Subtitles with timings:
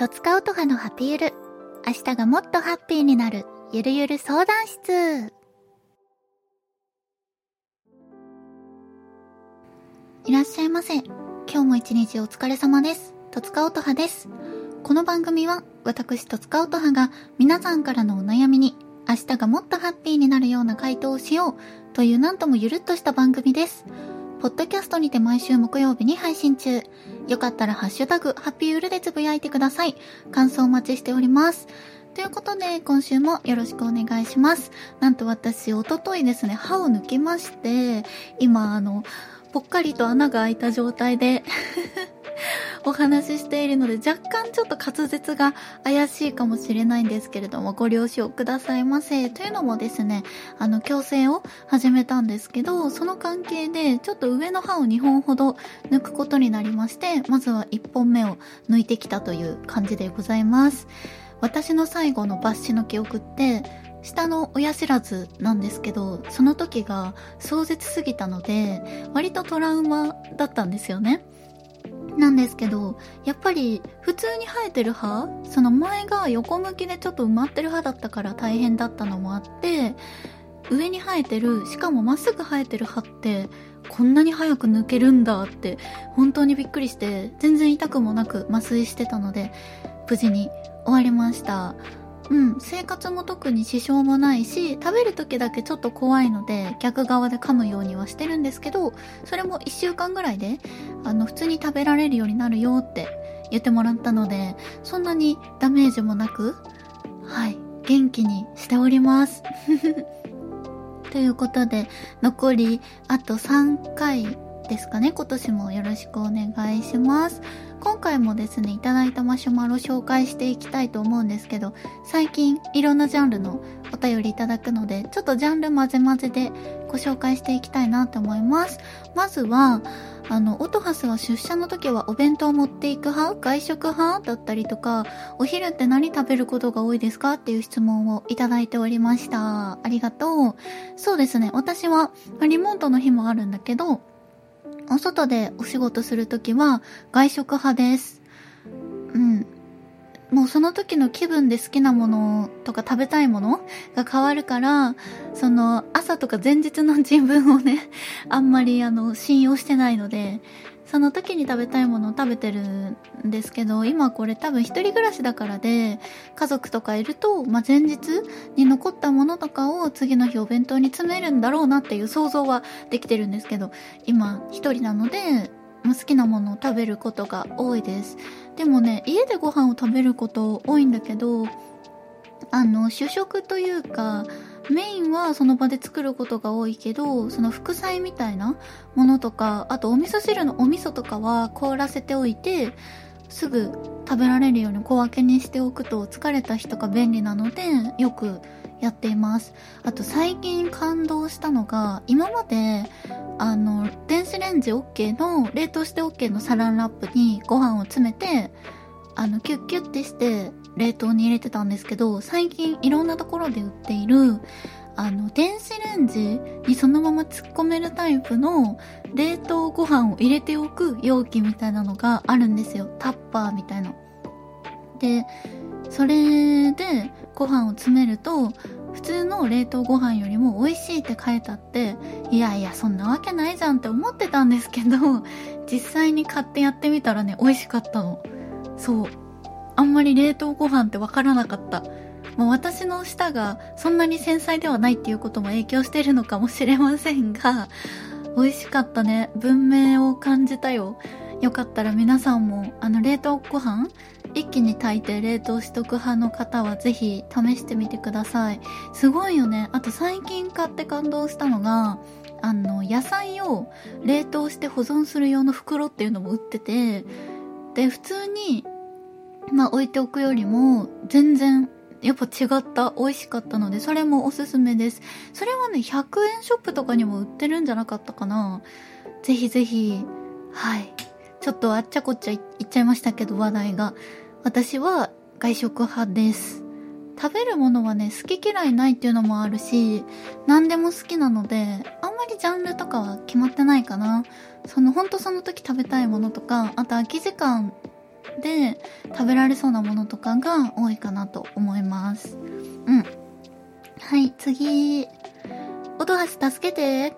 [0.00, 1.34] とつかうとはのハピゆる。
[1.86, 5.30] 明日がもっとハッピーになる、ゆるゆる相談室。
[10.24, 10.94] いらっしゃいませ。
[10.94, 11.10] 今
[11.48, 13.12] 日も一日お疲れ様です。
[13.30, 14.30] とつかおとはです。
[14.84, 18.74] この番組は、私とつかおとはが皆さんからのお悩みに、
[19.06, 21.54] 明日がもっとハッピーになるような回答をしよう
[21.92, 23.84] というなんともゆるっとした番組です。
[24.40, 26.80] ポッドキャストにて毎週木曜日に配信中。
[27.28, 29.94] よかったらハッシュタグ、ハッピーウルでつぶやいてください。
[30.32, 31.68] 感想お待ちしております。
[32.14, 34.70] ということで、今週もよろしくお願いします。
[34.98, 38.04] なんと私、おとといですね、歯を抜きまして、
[38.38, 39.04] 今、あの、
[39.52, 41.44] ぽっかりと穴が開いた状態で
[42.84, 45.54] お話ししているので、若干ちょっと滑舌が
[45.84, 49.30] 怪しいかもしれないんですけれども、ご了承くださいませ。
[49.30, 50.22] というのもですね、
[50.58, 55.56] あの、矯正を始めたんですけど、その関係で、ちょっと上の歯を2本ほど
[55.90, 58.36] 抜くことになりまして、まずは1本目を
[58.68, 60.86] 抜いてきたという感じでございます。
[61.40, 63.62] 私の最後の抜歯の記憶って、
[64.02, 68.82] 下の親知らずなんですけど、その時が壮絶すぎたので、
[69.14, 71.24] 割とトラウマだったんですよね。
[72.16, 79.94] なんですけど、やっぱり普通に生えてる歯その前が横向きでちょっと埋まってる歯だったから大変だったのもあって、
[80.70, 83.48] 上に生えてる、しかもまっすぐ生えてる歯って、
[83.88, 85.78] こんなに早く抜けるんだって、
[86.14, 89.52] 本当にびっくりして、全然痛くもなく麻酔してたので、
[90.08, 90.48] 無事に
[90.84, 91.74] 終わりました。
[92.30, 98.92] うん、生活も特に支障もないし、食べる時だけちょっと怖いので、逆側で噛むようにはしてるんですけど、
[99.24, 100.58] それも1週間ぐらいで、
[101.02, 103.08] あの、普通に食べられるようになるよって
[103.50, 106.54] 言ってもらったので、そんなにダメージもなく、
[107.24, 109.42] はい、元気にしております。
[111.10, 111.88] ということで、
[112.22, 117.42] 残りあと3回ですかね、今年もよろしくお願いします。
[117.80, 126.52] 今回もですね、いただいたマシュマロ紹介していきたいと思うんですけど、最近いろんなジャンルのお便りいただくので、ちょっとジャンル混ぜ混ぜで
[126.88, 128.78] ご紹介していきたいなと思います。
[129.14, 129.80] まずは、
[130.28, 135.06] あの、オトハスは出社の時はお弁当を持っていく派外食派だったりとか、
[135.38, 139.72] お昼って何食べることが多いですかっていう質問をいただいておりました。
[139.82, 140.54] ありがとう。
[140.96, 142.12] そうですね、私は、
[142.46, 144.02] リモートの日もあるんだけど、
[144.90, 146.82] お外でお仕事するときは
[147.12, 148.20] 外食派です。
[149.14, 149.46] うん。
[150.30, 153.60] もうその時の気分で好きなものとか食べたいもの
[153.96, 154.94] が変わるから、
[155.34, 157.88] その朝とか前日の自分をね、
[158.28, 160.40] あんまりあの信用してないので、
[160.90, 166.00] その時に食べたいものを食べてるんですけど、今これ多分一人暮らしだからで、
[166.34, 168.08] 家族とかいると、まあ、前日
[168.56, 173.70] に残ったものとかを次の日お弁当に詰めるんだろうなっていう想像はできてるんですけど、
[174.04, 175.52] 今一人なので、
[175.84, 178.16] 好きなものを食べることが多いです。
[178.56, 181.46] でもね、家でご飯を食べること多いんだけど、
[182.50, 184.24] あの、主食というか、
[184.70, 188.56] メインはその場で作ることが多いけど、その副菜みたいな
[188.94, 192.72] ものとか、あとお味噌汁のお味噌とかは凍らせておいて、
[193.28, 193.72] すぐ
[194.08, 197.62] 食べられるように小分けにしておくと疲れた日とか便利なので、
[197.98, 198.40] よく
[198.80, 199.54] やっています。
[199.82, 202.84] あと最近感動したのが、今まで、
[203.38, 208.52] あの、電子レンジ OK の、冷凍して OK のサランラップにご飯を詰めて、
[209.16, 214.40] あの、キュッキュッてして冷凍に入れてたんですけど、最近いろんなところで売っている、
[214.96, 218.78] あの、電子レンジにそのまま突っ込めるタイプの
[219.14, 222.94] 冷凍ご飯を入れておく容器みたいなのがあるんですよ。
[222.98, 223.94] タッパーみたいな。
[224.98, 225.24] で、
[225.88, 228.52] それでご飯を詰めると、
[228.92, 231.96] 普通の冷凍ご飯よりも美味しいって書いてあって、
[232.30, 235.22] いやいや、そんなわけないじゃんって思ってたんですけど、
[235.70, 238.22] 実際に買ってやってみたらね、美味しかったの。
[238.76, 239.19] そう。
[239.80, 241.82] あんまり冷凍ご飯ってわからなかった。
[242.36, 247.70] まあ、私の舌がそんなに繊細ではないっていうことも影響してるのかもしれませんが、
[248.36, 249.30] 美味しかったね。
[249.36, 250.98] 文明を感じたよ。
[251.40, 253.88] よかったら皆さんも、あの、冷凍ご飯
[254.34, 258.60] 一気に炊いて冷凍しとく派の方はぜひ試してみてください。
[258.92, 259.70] すごいよね。
[259.72, 261.98] あと最近買って感動したのが、
[262.42, 263.72] あの、野菜を
[264.04, 267.06] 冷凍して保存する用の袋っていうのも売ってて、
[267.74, 268.64] で、普通に、
[269.52, 271.68] まあ置いておくよりも、全然、
[272.02, 275.02] やっぱ違った、美味しかったので、それもおすすめです。
[275.32, 276.04] それはね、100
[276.36, 278.62] 円ショップとかにも売ってるんじゃなかったかな。
[279.22, 280.04] ぜひぜひ、
[280.52, 280.94] はい。
[281.40, 283.94] ちょっとあっちゃこっちゃい言っちゃいましたけど、話題が。
[284.42, 286.64] 私は外食派です。
[287.20, 290.04] 食べるものはね、好き嫌いないっていうのもあるし、
[290.46, 294.24] 何でも好きなので、あんまりジャンルとかは決まってないかな。
[294.64, 297.74] その、ほんとその時食べたいものとか、あと空き時間
[298.42, 298.78] で
[299.12, 302.36] 食べられそうなものとかが多いかなと思います。
[302.36, 303.04] うん。
[304.00, 305.06] はい、次。
[305.98, 307.14] 音橋助けて。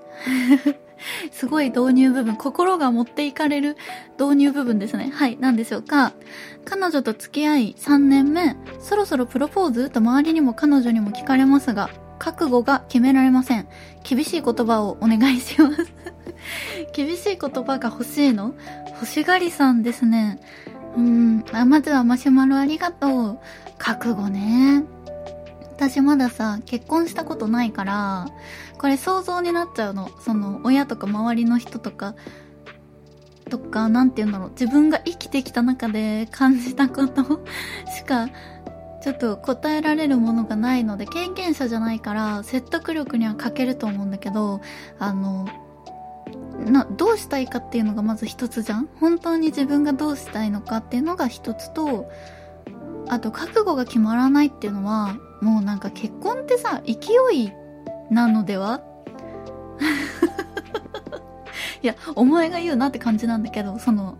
[1.32, 3.76] すごい導入部分、心が持っていかれる
[4.20, 5.10] 導入部分ですね。
[5.12, 6.12] はい、何でしょうか。
[6.64, 13.66] 彼女と付き合い3年目、そろそろプロポーズと周りにも彼女にも聞かれますが、覚悟が決められません。
[14.04, 15.92] 厳しい言葉をお願いします
[16.94, 18.54] 厳しい言葉が欲しいの？
[18.86, 20.38] 欲しがりさんですね。
[20.96, 23.38] うん、あまずはマシュマロありがとう。
[23.78, 24.84] 覚悟ね。
[25.72, 28.28] 私まださ、結婚したことないから、
[28.78, 30.10] これ想像になっちゃうの。
[30.20, 32.14] その、親とか周りの人とか、
[33.50, 34.50] とか、なんて言うんだろう。
[34.50, 37.44] 自分が生きてきた中で 感じたこと
[37.96, 38.28] しか、
[39.02, 44.60] ちょっと答えられるものがないので、経験者じゃないから、説得力には欠けると思うんだけど、
[45.00, 45.48] あの、
[46.52, 48.88] な、どうしたいかっていうのがまず一つじゃん？
[49.00, 52.10] 本当に自分がどうしたいのかっていうのが一つと、
[53.08, 56.94] あと覚悟が決まらないっていうのは、もうなんか結婚ってさ、勢
[57.34, 57.52] い
[58.10, 58.82] なのでは？
[61.82, 64.16] いや、お前が言うなって感じなんだけど、その、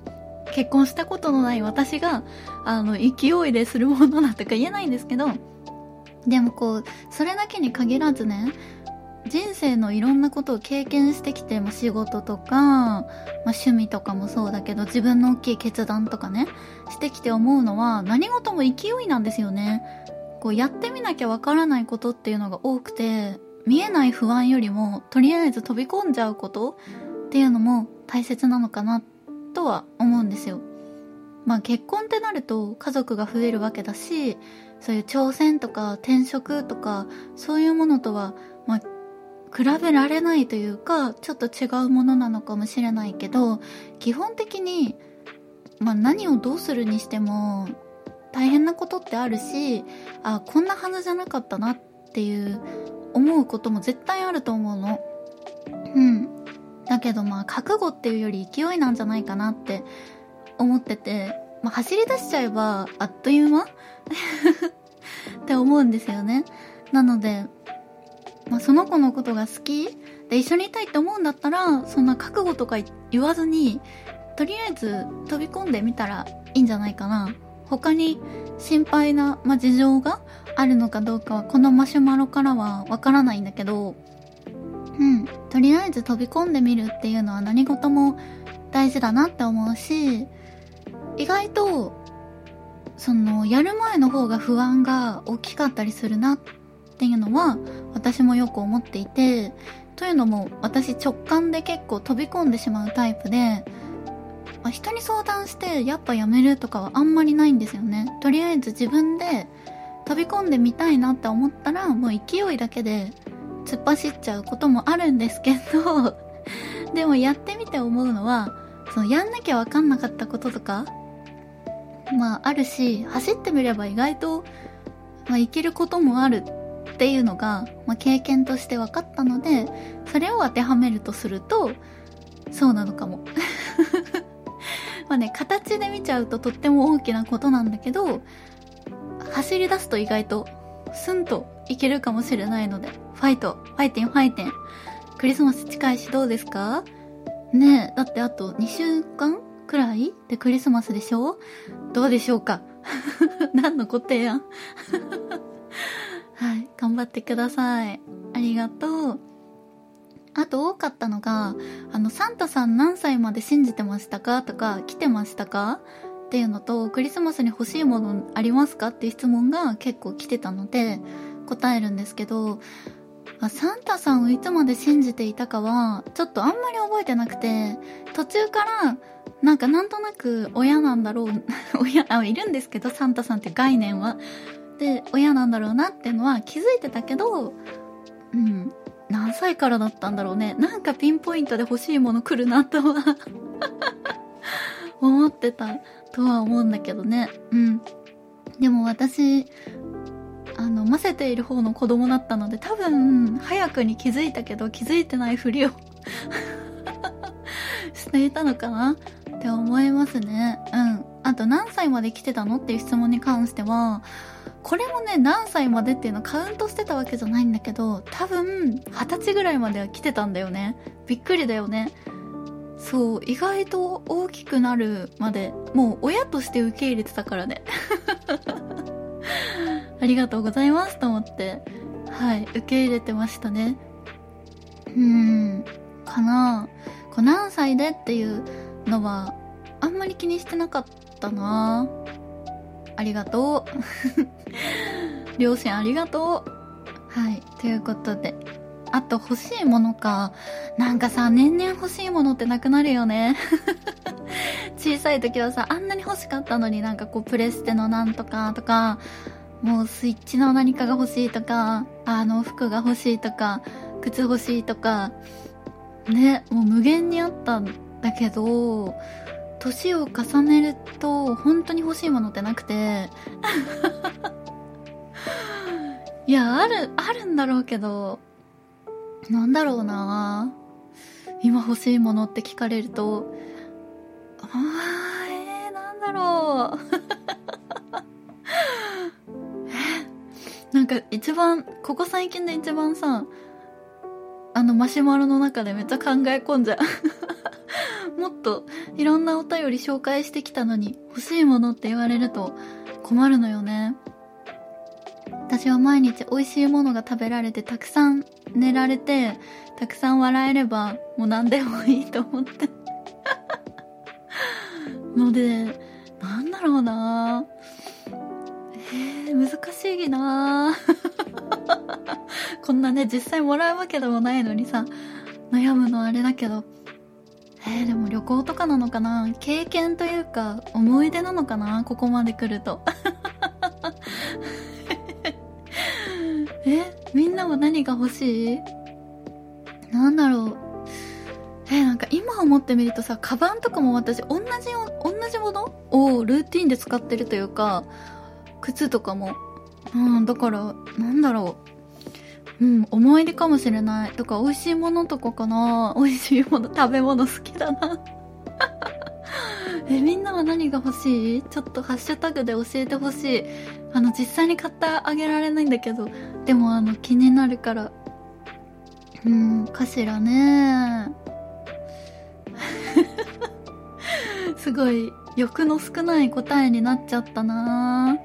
[0.53, 2.23] 結婚したことのない私が、
[2.65, 5.29] あの、勢いでするものだとか言えないんですけど、
[6.27, 8.53] でもこう、それだけに限らずね、
[9.27, 13.05] 人生のいろんなことを経験してきて、ま、仕事とか、まあ、
[13.47, 16.47] 趣味とかもそうだけど、自分の大きい決断とかね、
[16.91, 19.83] してきて思うのは、何事も勢いなんですよね。
[20.41, 26.79] こう、やってみなきゃわからないことっていうのが多くて、見えない不安よりも、とりあえず飛び込んじゃうこと
[27.27, 29.03] っていうのも大切なのかな、
[29.55, 30.61] とは思うんですよ。
[31.45, 34.37] まあ結婚ってなると家族が増えるわけだし、
[34.81, 38.35] そういう挑戦とか転職とか、そういうものとは、
[38.67, 38.81] まあ
[39.55, 43.61] 比べられないというか、ちょっと違うものなのかもしれないけど、
[43.99, 44.97] 基本的に、
[45.79, 47.69] まあ何をどうするにしても、
[48.33, 49.85] 大変なことってあるし、
[50.23, 51.81] あ、こんなはずじゃなかったなっ
[52.13, 52.61] ていう
[53.13, 55.01] 思うことも絶対あると思うの。
[55.95, 56.29] うん。
[56.87, 59.85] だけどまあ覚悟っていうより勢いなんじゃないかなって
[60.59, 63.65] 思ってて、まあ走り出しちゃえばあっという間？
[65.43, 66.45] って思うんですよね。
[66.91, 67.47] なので、
[68.53, 69.97] まあ、その子のことが好き？
[70.29, 72.77] で一緒にいたいって思うんだったら、そんな覚悟とか
[73.11, 73.81] 言わずに、
[74.37, 77.35] とりあえず飛び込んでみたらいいんじゃないかな。
[77.65, 78.21] 他に
[78.59, 80.21] 心配な、まあ、事情が
[80.55, 83.95] あるのかどうかはこのマシュマロからはわからないんだけど、
[84.99, 85.27] うん。
[85.49, 88.19] とりあえず飛び込んでみるっていうのは何事も
[88.71, 90.27] 大事だなって思うし、
[91.17, 91.95] 意外と、
[92.99, 96.53] その、やる前の方が不安が大きかったりするなって
[97.03, 97.59] っていうのは
[97.95, 99.53] 私もよく思っていて、
[99.97, 103.65] というのも私直感で結構飛び込んでしまうタイプで、
[104.63, 108.07] ま、人に相談してやっぱやめるとかはあんまりないんですよね。
[108.21, 109.49] とりあえず自分で
[110.05, 113.11] 飛び込んでみたいなって思ったらもう勢いだけで
[113.65, 116.17] 突っ走っちゃうこともあるんですけど
[116.95, 118.55] でもやってみて思うのは
[118.95, 120.85] そのやんなきゃわかんなかったこととか
[122.17, 124.45] まああるし走ってみれば意外と、
[125.29, 126.62] まあ、いけることもある
[126.93, 129.67] っていうのが、まあ、経験として分かったので
[130.07, 131.73] それを当てはめるとすると
[132.51, 133.25] そうなのかも。
[135.09, 138.21] まあね形で見ちゃうととっても大きなことなんだけど
[139.33, 140.47] 走り出すと意外と
[140.95, 144.53] スンといけるかもしれないのでファイトファイテンファイテン。
[145.19, 146.83] クリスマス近いしどうですか？
[147.53, 151.39] ねえだってあと2週間くらいでクリスマスでしょ？
[151.93, 152.61] どうでしょうか？
[153.55, 155.41] 何のご提案はい、
[156.83, 158.01] 頑張ってください。
[158.35, 159.21] ありがとう。
[160.35, 161.55] あと多かったのが、
[161.93, 164.43] あの、サンタさん何歳まで信じてましたか？
[164.43, 165.79] とか、来てましたか？
[166.27, 168.89] っていうのと、クリスマスに欲しいものありますか？
[168.89, 170.99] っていう質問が結構来てたので、
[171.47, 172.59] 答えるんですけど、
[173.49, 177.79] サンタさんをいつまで信じていたかは、ちょっとあんまり覚えてなくて、
[178.13, 178.97] 途中から、
[179.41, 181.45] なんかなんとなく親なんだろう、
[181.81, 184.17] 親、あ、いるんですけど、サンタさんって概念は。
[184.83, 187.55] で親なんだろうなっていうのは気づいてたけど
[188.33, 188.73] うん
[189.09, 193.17] 何歳からだったんだろうねなんかピンポイントで欲しいもの来るなとは
[195.01, 195.77] 思ってた
[196.13, 197.81] とは思うんだけどねうん
[198.59, 199.47] でも私
[200.57, 205.71] あの、ませている方の子供だったので、多分、早くに気づいたけど、気づいてないふりを
[207.95, 208.95] していたのかなっ
[209.41, 210.59] て思いますね。
[210.73, 211.05] うん。
[211.23, 214.03] あと、何歳まで来てたのっていう質問に関しては、
[214.63, 220.77] これもね、何歳までっていうのカウントしてたわけじゃないんだけど、多分、二十歳ぐらいまでは来てたんだよね。
[221.07, 221.93] びっくりだよね。
[222.83, 227.63] そう意外と大きくなるまでもう親として受け入れてたからね
[230.03, 231.63] ありがとうございますと思って
[232.11, 233.77] はい受け入れてましたね
[234.89, 235.65] うーん
[236.05, 236.69] かな
[237.11, 238.43] こう何歳でっていう
[238.87, 239.33] のは
[239.81, 240.85] あんまり気にしてなかっ
[241.21, 242.22] たなぁ
[243.03, 243.67] ありがと
[245.37, 248.35] う 両親ありがとうはいということで
[248.93, 250.35] あと欲しいものか。
[250.77, 253.37] なんかさ、年々欲しいものってなくなるよね。
[254.77, 258.99] 小さい時はさ、あんなに欲しかったのになんかこうプレステのなんとかとか、
[259.63, 263.63] もうスイッチの何かが欲しいとか、あの服が欲しいとか、
[264.03, 265.11] 靴欲しいとか、
[266.07, 268.95] ね、もう無限にあったんだけど、
[269.63, 273.11] 年を重ねると本当に欲しいものってなくて
[276.27, 278.19] いや、ある、あるんだろうけど、
[279.31, 280.53] なんだろうな
[281.43, 283.33] 今欲しいものって聞かれると、
[284.41, 284.49] あー、
[285.31, 286.81] えー、なんだろう。
[290.73, 293.25] えなんか一番、ここ最近で一番さ、
[294.55, 296.79] あのマシュマロの中でめっちゃ考え込んじゃう。
[298.19, 298.67] もっと
[298.97, 302.53] いろんなお便り紹介してきたのに欲しいものって言われると
[303.03, 303.97] 困るのよね。
[305.53, 309.39] 私は毎日美味しいものが食べられてたくさん寝られて
[309.79, 312.71] たくさん笑えればもう何でもいいと思って。
[315.17, 315.79] ので
[316.21, 317.45] なんだろうな。
[319.27, 320.75] えー、難しいな。
[322.65, 324.85] こんなね実際もらうわけでもないのにさ
[325.51, 326.65] 悩むのあれだけど。
[327.67, 329.33] えー、でも旅行とかなのかな？
[329.39, 331.85] 経験というか思い出なのかな？
[331.85, 332.83] ここまで来ると。
[336.67, 338.59] えみんなは何が欲しい？
[339.93, 340.57] なんだろう。
[341.71, 345.73] えなんか今思ってみるとさカバンとかも私同じ同じもの？
[345.91, 347.85] をルーティンで使ってるというか
[348.61, 349.35] 靴とかも。
[349.95, 351.62] うんだからなんだろう。
[352.61, 354.11] うん思い出かもしれない。
[354.13, 355.95] とか美味しいものとかかな。
[355.97, 357.99] 美味しいもの食べ物好きだな。
[359.89, 361.43] えみんなは何が欲しい？
[361.43, 363.45] ちょっとハッシュタグで教えてほしい。
[363.95, 366.09] あの実際に買ってあげられないんだけど。
[366.47, 367.91] でもあの気になるから。
[369.25, 371.11] うんかしらね。
[374.57, 378.17] すごい欲の少ない答えになっちゃったな。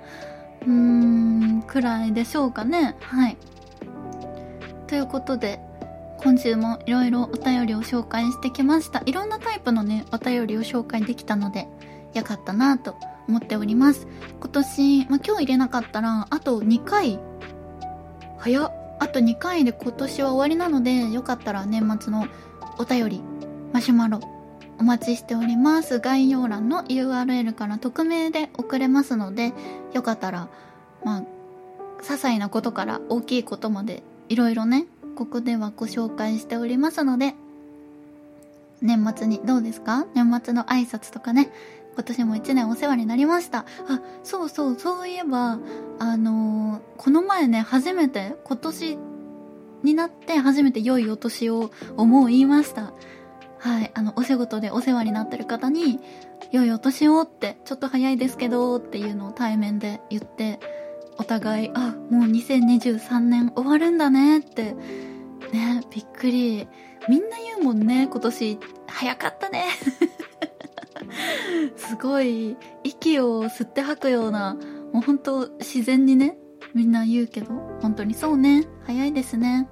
[0.66, 2.96] うーんくらいでしょうかね。
[3.02, 3.38] はい。
[4.88, 5.60] ということで
[6.20, 9.04] 今週もいろいろお便りを紹介してきました。
[9.06, 11.68] いろんなタイプのねお便りを紹介できたので
[12.14, 12.96] よかったなと
[13.28, 14.08] 思っております。
[14.40, 17.20] 今年、まあ、今日入れなかったらあと2回。
[18.40, 18.72] 早っ。
[19.00, 22.26] あと2回で今年は終わりなのでよかったら年末の
[22.80, 23.22] お便り
[23.74, 24.20] マシュマロ
[24.80, 26.00] お待ちしております。
[26.00, 29.54] 概要欄の URL から匿名で送れますので
[29.94, 30.48] よかったら
[31.04, 31.24] まあ
[32.02, 37.36] 些細なことから大きいことまでいろいろねここではご紹介しておりますので
[38.82, 40.06] 年末にどうですか？
[40.14, 41.50] 年末の挨拶とかね
[41.96, 43.66] 今年も一年お世話になりました。
[43.90, 45.58] あ、そうそう、そういえば、
[45.98, 49.00] あのー、この前ね、初めて、今年
[49.82, 52.94] になって初めて良いお年を思う言いました。
[53.58, 56.00] はい、あの、お仕事でお世話になってる方に、
[56.52, 60.60] 良いお年をって、ちょっと早いですけど、っていうのを対面で言って、
[61.18, 64.74] お互い、あ、もう2023年終わるんだねって、
[65.52, 66.68] ね、びっくり。
[67.10, 69.66] みんな言うもんね、今年、早かったね。
[71.76, 74.58] すごい、息を吸って吐くような、
[74.92, 76.38] もう本当自然にね、
[76.74, 79.70] みんな言うけど、本当にそうね、早いですね。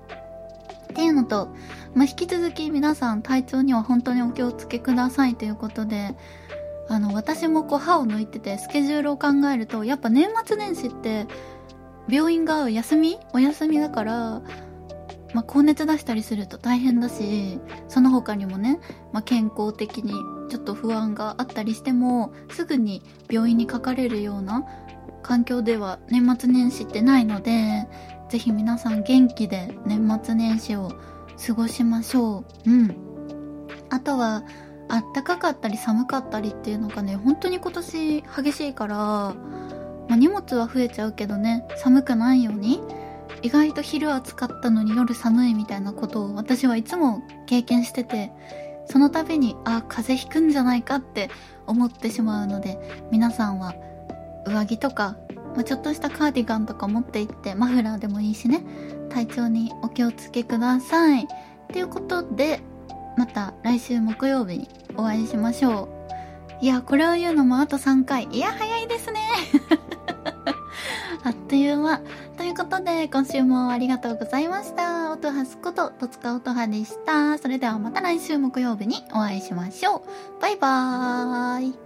[0.92, 1.54] っていうのと、
[1.94, 6.16] まあ、引き続き皆さん体調には本当にお気をつけくださいということで、
[6.88, 11.28] あの、私もこう歯を抜いててスケジュールを考えると、やっぱ年末年始って
[12.08, 13.18] 病院が休み？
[13.34, 14.42] お休みだから、
[15.34, 18.80] まあ、高熱出したりすると大変だし、その他にもね、
[19.12, 20.14] まあ、健康的に
[20.50, 24.64] ちょっと不安があったりしても、すぐに病院にかかれるような
[25.24, 27.88] 環境では年末年始ってないので、
[28.30, 30.92] ぜひ皆さん元気で年末年始を
[31.46, 32.70] 過ごしましょう。
[32.70, 32.96] うん。
[33.90, 34.44] あとは、
[34.88, 39.36] あったかかったり寒かったりっていうのがね、本当に今年激しいから、ま
[40.12, 42.82] あ、荷物は増えちゃうけどね、寒くないように、
[43.42, 48.32] 意外と昼暑かったのに夜寒いみたいなことを私はいつも経験してて、
[48.88, 51.30] その度に、あ、風邪ひくんじゃないかって
[51.66, 52.80] 思ってしまうので、
[53.12, 53.74] 皆さんは
[54.46, 55.18] 上着とか、
[55.56, 58.64] まあ、ちょっとしたカーディガンとか持って行って、マフラーでもいいしね、
[59.10, 61.28] 体調にお気をつけください。
[61.72, 62.62] ということで、
[63.18, 65.90] また来週木曜日にお会いしましょ
[66.62, 66.64] う。
[66.64, 68.28] いや、これを言うのもあと3回。
[68.32, 69.22] いや、早いですね。
[71.24, 72.02] あっという間。
[72.38, 75.12] ということで、今週もありがとうございました。
[75.12, 77.38] 音はすこと、戸塚音葉でした。
[77.38, 80.04] それではまた来週木曜日にお会いしましょ
[80.38, 80.42] う。
[80.42, 81.85] バイバーイ。